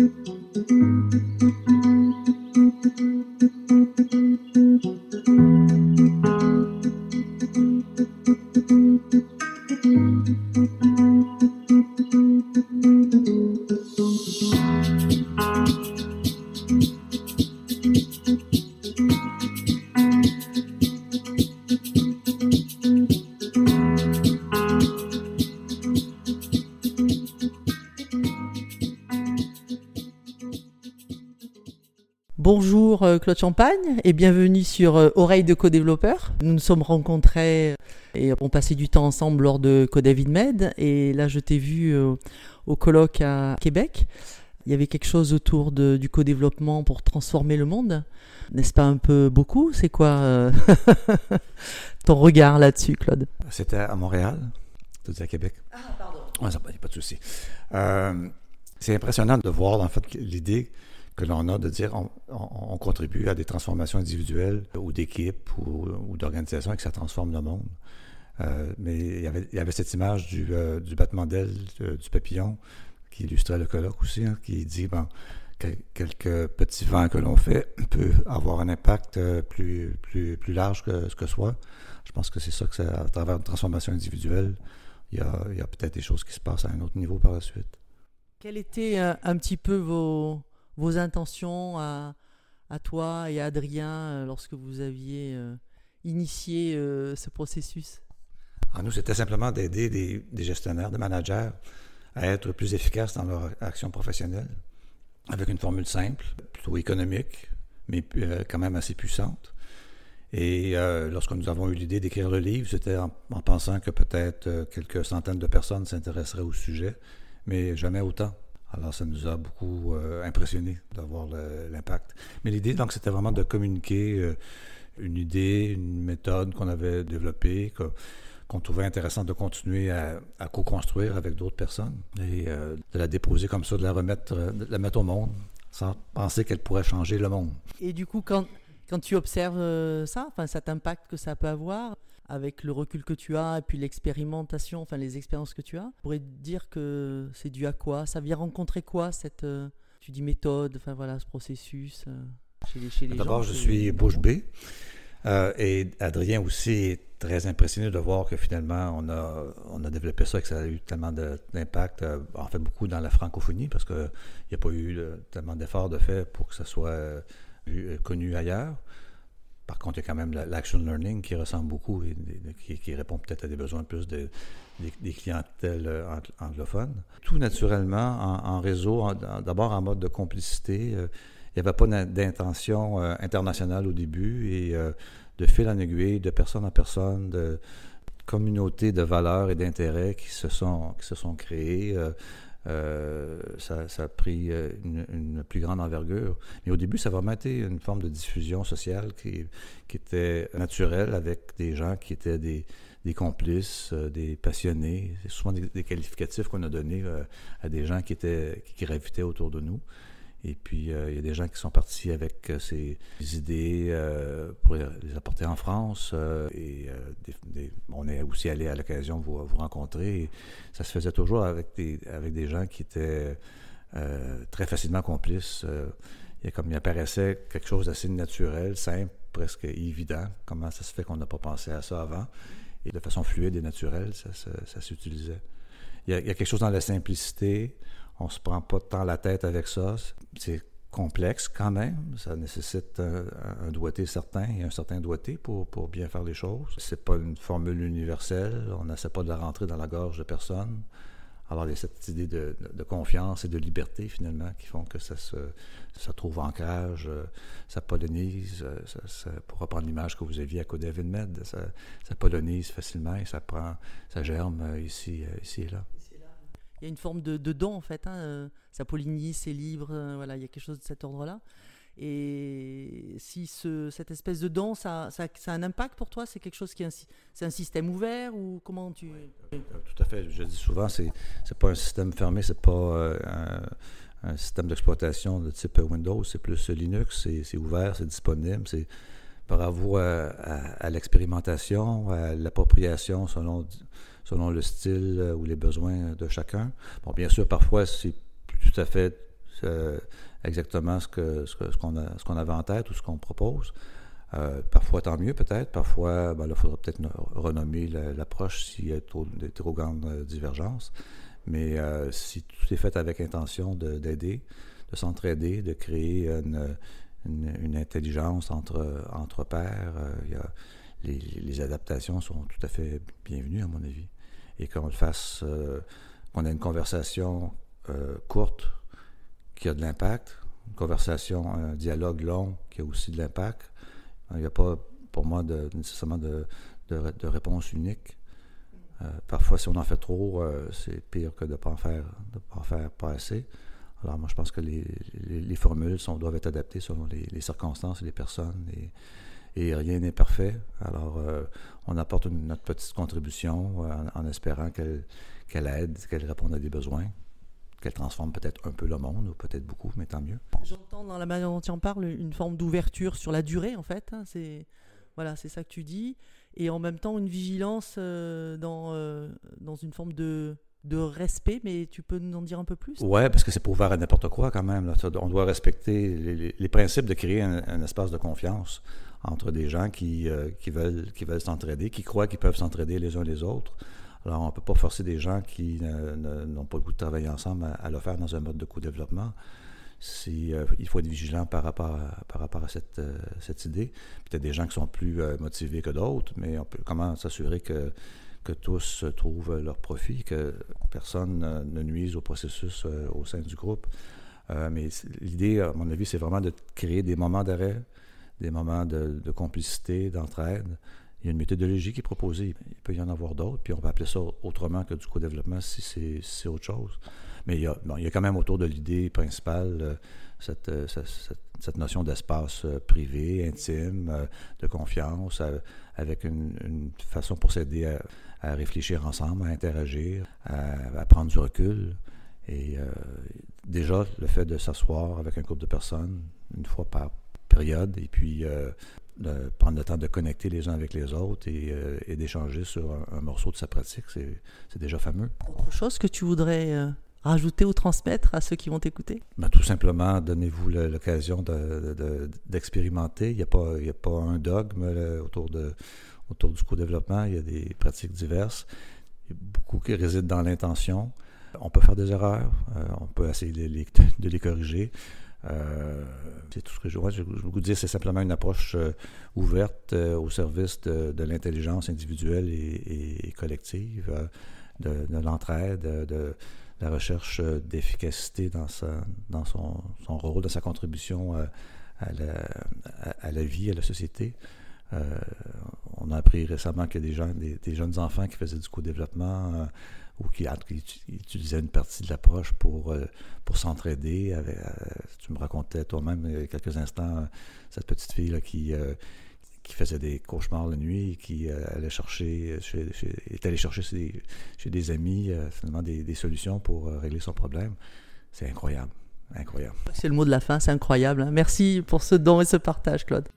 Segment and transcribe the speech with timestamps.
[0.00, 0.16] thank
[5.28, 5.69] you
[32.52, 36.32] Bonjour euh, Claude Champagne et bienvenue sur euh, Oreille de co-développeur.
[36.42, 37.76] Nous nous sommes rencontrés
[38.16, 41.94] et avons passé du temps ensemble lors de Codavid Med et là je t'ai vu
[41.94, 42.16] euh,
[42.66, 44.08] au colloque à Québec.
[44.66, 48.02] Il y avait quelque chose autour de, du co-développement pour transformer le monde.
[48.50, 49.72] N'est-ce pas un peu beaucoup?
[49.72, 50.50] C'est quoi
[52.04, 53.28] ton regard là-dessus, Claude?
[53.50, 54.40] C'était à Montréal,
[55.04, 55.54] tu à Québec?
[55.70, 56.18] Ah, pardon.
[56.42, 57.16] Ouais, ça, pas de souci.
[58.80, 60.72] c'est impressionnant de voir en fait l'idée
[61.20, 61.92] que l'on a de dire
[62.28, 67.32] on, contribue à des transformations individuelles ou d'équipes ou, ou d'organisations et que ça transforme
[67.32, 67.68] le monde.
[68.40, 72.56] Euh, mais il y, avait, cette image du, euh, du battement d'aile euh, du papillon
[73.10, 75.06] qui illustrait le colloque aussi, hein, qui dit bon,
[75.92, 81.10] quelques petits vents que l'on fait peut avoir un impact plus, plus, plus large que
[81.10, 81.54] ce que soit.
[82.04, 84.56] Je pense que c'est ça que c'est à travers une transformation individuelle,
[85.12, 87.32] il y a, a peut-être des choses qui se passent à un autre niveau par
[87.32, 87.76] la suite.
[88.38, 90.40] Quel était un petit peu vos,
[90.76, 92.14] vos intentions à,
[92.82, 95.56] toi et à Adrien euh, lorsque vous aviez euh,
[96.04, 98.00] initié euh, ce processus?
[98.74, 101.50] À Nous, c'était simplement d'aider des, gestionnaires, des managers
[102.14, 104.48] à être plus efficaces dans leur action professionnelle,
[105.28, 107.50] avec une formule simple, plutôt économique,
[107.88, 108.04] mais
[108.48, 109.52] quand même assez puissante.
[110.32, 110.74] Et
[111.10, 113.10] lorsque nous avons eu l'idée d'écrire le livre, c'était en,
[113.44, 116.96] pensant que peut-être quelques centaines de personnes s'intéresseraient au sujet,
[117.46, 118.36] mais jamais autant.
[118.72, 121.26] Alors, ça nous a beaucoup euh, impressionné d'avoir
[121.70, 122.14] l'impact.
[122.44, 124.36] Mais l'idée, donc, c'était vraiment de communiquer euh,
[124.98, 127.72] une idée, une méthode qu'on avait développée,
[128.46, 130.20] qu'on trouvait intéressant de continuer à,
[130.52, 134.66] co-construire avec d'autres personnes et euh, de la déposer comme ça, de la remettre, de
[134.70, 135.30] la mettre au monde,
[135.72, 137.50] sans penser qu'elle pourrait changer le monde.
[137.80, 138.46] Et du coup, quand,
[138.88, 141.96] quand tu observes ça, enfin, cet impact que ça peut avoir,
[142.30, 145.90] avec le recul que tu as et puis l'expérimentation, enfin les expériences que tu as,
[146.00, 148.06] pourrait dire que c'est dû à quoi?
[148.06, 149.68] Ça vient rencontrer quoi cette, euh,
[150.00, 152.12] tu dis méthode, enfin voilà ce processus euh,
[152.72, 154.44] chez les, chez les D'abord, je suis bouche bée
[155.26, 159.90] euh, et Adrien aussi est très impressionné de voir que finalement on a, on a
[159.90, 162.04] développé ça et que ça a eu tellement d'impact,
[162.34, 164.10] en fait beaucoup dans la francophonie parce qu'il
[164.50, 165.00] n'y a pas eu
[165.32, 167.24] tellement d'efforts de fait pour que ça soit
[168.04, 168.76] connu ailleurs.
[169.70, 172.16] Par contre, il y a quand même l'action learning qui ressemble beaucoup et
[172.82, 174.28] qui, répond peut-être à des besoins plus de,
[174.80, 177.04] des, clientèles euh, anglophones.
[177.22, 180.92] Tout naturellement en, réseau, d'abord en mode de complicité.
[180.96, 181.06] Euh,
[181.54, 184.74] il n'y avait pas d'intention euh, internationale au début et
[185.38, 187.60] de fil en aiguille, de personne en personne, de
[188.26, 191.96] communautés de valeurs et d'intérêts qui qui se sont créées.
[192.66, 196.38] Euh, ça, a pris euh, une, plus grande envergure.
[196.64, 199.46] Mais au début, ça a vraiment été une forme de diffusion sociale qui,
[199.92, 202.66] était naturelle avec des gens qui étaient des,
[203.04, 205.16] des complices, euh, des passionnés.
[205.22, 207.02] C'est souvent des, qualificatifs qu'on a donnés
[207.62, 209.80] à des gens qui, étaient, qui gravitaient autour de nous.
[210.42, 213.88] Et puis, euh, il y a des gens qui sont partis avec euh, ces idées
[213.90, 216.14] euh, pour les apporter en France.
[216.54, 216.88] et
[217.92, 220.22] on est aussi allé à l'occasion vous, rencontrer.
[220.22, 220.30] Et
[220.72, 223.36] ça se faisait toujours avec des, avec des gens qui étaient
[224.50, 225.66] très facilement complices.
[226.42, 230.24] il, y a comme, il apparaissait quelque chose d'assez naturel, simple, presque évident.
[230.46, 232.26] Comment ça se fait qu'on n'a pas pensé à ça avant?
[232.86, 235.42] Et de façon fluide et naturelle, ça, s'utilisait.
[236.06, 237.76] Il, il y, a, quelque chose dans la simplicité
[238.20, 239.96] on se prend pas tant la tête avec ça.
[240.38, 242.14] C'est complexe quand même.
[242.18, 246.74] Ça nécessite un, doigté certain et un certain doigté pour, bien faire les choses.
[246.76, 248.72] C'est pas une formule universelle.
[248.78, 250.82] On n'essaie pas de la rentrer dans la gorge de personne.
[251.48, 252.54] Alors, il y a cette idée de,
[252.88, 255.36] confiance et de liberté, finalement, qui font que ça, se,
[255.98, 257.24] ça trouve ancrage, euh,
[257.66, 258.62] ça polonise.
[258.62, 261.58] Euh, ça, pour reprendre l'image que vous aviez à Codev Med, ça,
[262.06, 263.74] ça polonise facilement et ça prend,
[264.10, 265.24] ça germe euh, ici
[265.58, 265.84] et là
[266.80, 268.06] il y a une forme de, don en fait.
[268.06, 271.04] Hein, euh, ça pollinise, c'est libre, euh, voilà, il y a quelque chose de cet
[271.04, 271.40] ordre-là.
[271.98, 276.24] Et si ce, cette espèce de don, ça, ça, a un impact pour toi?
[276.24, 280.02] C'est quelque chose qui est un, c'est un système ouvert ou comment tu euh, Tout
[280.02, 280.30] à fait.
[280.30, 281.12] Je dis souvent, c'est
[281.44, 283.16] c'est pas un système fermé, c'est pas
[284.22, 288.86] un, système d'exploitation de type Windows, c'est plus Linux, c'est ouvert, c'est disponible, c'est
[289.48, 293.66] bravo à, à l'expérimentation, à l'appropriation selon
[294.24, 296.72] selon le style euh, ou les besoins de chacun.
[297.04, 298.14] Bon, bien sûr, parfois, c'est
[298.62, 299.16] tout à fait
[300.42, 303.74] exactement ce qu'on ce ce qu'on avait en tête ou ce qu'on propose.
[304.34, 305.72] Euh, parfois, tant mieux peut-être.
[305.72, 307.00] Parfois, ben, il faudra peut-être
[307.34, 310.92] renommer l'approche s'il y a trop, de trop grandes euh, divergences.
[311.46, 314.42] Mais euh, si tout est fait avec intention d'aider,
[314.92, 316.76] de, s'entraider, de créer une,
[317.24, 319.94] une, intelligence entre, entre pairs,
[320.26, 320.52] il y a,
[321.04, 324.08] les, adaptations sont tout à fait bienvenues, à mon avis.
[324.58, 325.44] Et qu'on le fasse,
[326.32, 327.52] qu'on ait une conversation
[328.28, 328.68] courte
[329.54, 330.38] qui a de l'impact,
[330.68, 333.72] une conversation, un dialogue long qui a aussi de l'impact,
[334.32, 334.76] il n'y a pas,
[335.12, 336.46] pour moi, de, nécessairement de,
[336.88, 338.16] de, réponse unique.
[339.02, 341.76] Euh, parfois, si on en fait trop, euh, c'est pire que de ne pas, en
[341.76, 343.46] faire, de pas en faire pas assez.
[344.02, 344.84] Alors, moi, je pense que les,
[345.26, 348.64] les, formules doivent être adaptées selon les, circonstances et les personnes.
[349.56, 350.56] Et rien n'est parfait.
[350.80, 351.44] Alors, euh,
[351.86, 355.04] on apporte notre petite contribution en, espérant qu'elle
[355.66, 357.06] aide, qu'elle réponde à des besoins
[357.80, 360.38] qu'elle transforme peut-être un peu le monde, ou peut-être beaucoup, mais tant mieux.
[360.62, 363.82] J'entends dans la manière dont tu en parles une forme d'ouverture sur la durée, en
[363.82, 364.10] fait.
[364.12, 364.66] Hein, c'est
[365.16, 366.16] voilà, c'est ça que tu dis,
[366.56, 369.28] et en même temps une vigilance euh, dans euh,
[369.60, 373.00] dans une forme de de respect, mais tu peux nous en dire un peu plus?
[373.00, 374.92] Ouais, parce que c'est pour ouvert à n'importe quoi quand même.
[375.20, 378.82] On doit respecter les, principes de créer un, espace de confiance
[379.22, 382.98] entre des gens qui, euh, qui veulent qui veulent s'entraider, qui croient qu'ils peuvent s'entraider
[382.98, 383.76] les uns les autres.
[384.24, 387.28] Alors, on ne peut pas forcer des gens qui n'ont pas le goût de travailler
[387.28, 389.32] ensemble à, le faire dans un mode de co-développement.
[390.28, 393.92] Euh, il faut être vigilant par rapport à, par rapport à cette, euh, cette idée.
[394.28, 397.92] Peut-être des gens qui sont plus motivés que d'autres, mais on peut comment s'assurer que,
[398.44, 400.54] que tous trouvent leur profit, que
[400.90, 403.86] personne ne nuise au processus au sein du groupe.
[404.48, 404.88] mais
[405.20, 407.82] l'idée, à mon avis, c'est vraiment de créer des moments d'arrêt,
[408.40, 410.78] des moments de, complicité, d'entraide,
[411.22, 412.54] il y a une méthodologie qui est proposée.
[412.66, 415.60] Il peut y en avoir d'autres, puis on peut appeler ça autrement que du co-développement
[415.60, 416.98] si c'est autre chose.
[417.46, 419.94] Mais il y, a, quand même autour de l'idée principale euh,
[420.68, 424.28] euh, cette, notion d'espace euh, privé, intime,
[424.60, 425.42] de confiance,
[425.96, 428.00] avec une, façon pour s'aider à,
[428.42, 431.96] réfléchir ensemble, à interagir, à, prendre du recul.
[432.48, 432.78] Et
[433.66, 436.22] déjà, le fait de s'asseoir avec un groupe de personnes
[436.56, 437.10] une fois par
[437.48, 438.44] période, et puis
[439.20, 442.90] de prendre le temps de connecter les uns avec les autres et, euh, d'échanger sur
[443.12, 445.30] un, morceau de sa pratique, c'est déjà fameux.
[445.48, 446.90] Autre chose que tu voudrais euh,
[447.22, 449.22] rajouter ou transmettre à ceux qui vont t'écouter?
[449.36, 451.44] Ben, Tout simplement, donnez-vous l'occasion
[452.48, 453.30] d'expérimenter.
[453.30, 454.84] il n'y a pas un dogme
[455.22, 455.74] autour, de,
[456.30, 457.24] autour du co-développement.
[457.24, 458.66] Il y a des pratiques diverses.
[459.28, 461.12] Il y a beaucoup qui résident dans l'intention.
[461.60, 464.92] On peut faire des erreurs, euh, on peut essayer de les, corriger.
[465.46, 466.04] Euh,
[466.52, 467.10] c'est tout ce que je vois.
[467.10, 468.92] Je, vous dire, c'est simplement une approche euh,
[469.36, 474.28] ouverte euh, au service de, l'intelligence individuelle et, collective,
[474.80, 476.36] de, l'entraide, de,
[476.80, 481.34] la recherche d'efficacité dans son, rôle, dans sa contribution
[481.98, 482.12] à,
[483.32, 484.34] la, vie, à la société.
[486.00, 489.68] On a appris récemment qu'il y a des, jeunes enfants qui faisaient du co-développement
[490.20, 490.46] ou qui,
[491.08, 493.06] utilisaient une partie de l'approche pour, euh,
[493.44, 494.32] pour s'entraider.
[494.32, 494.42] Euh,
[495.18, 497.26] tu me racontais toi-même il y a quelques instants euh,
[497.70, 498.72] cette petite fille qui,
[499.62, 502.58] qui faisait des cauchemars la nuit, qui allait chercher,
[503.30, 507.74] est allée chercher chez des, amis finalement des, des, solutions pour régler son problème.
[508.32, 508.90] C'est incroyable.
[509.34, 509.76] Incroyable.
[509.92, 511.22] C'est le mot de la fin, c'est incroyable.
[511.22, 511.30] Hein.
[511.30, 513.28] Merci pour ce don et ce partage, Claude.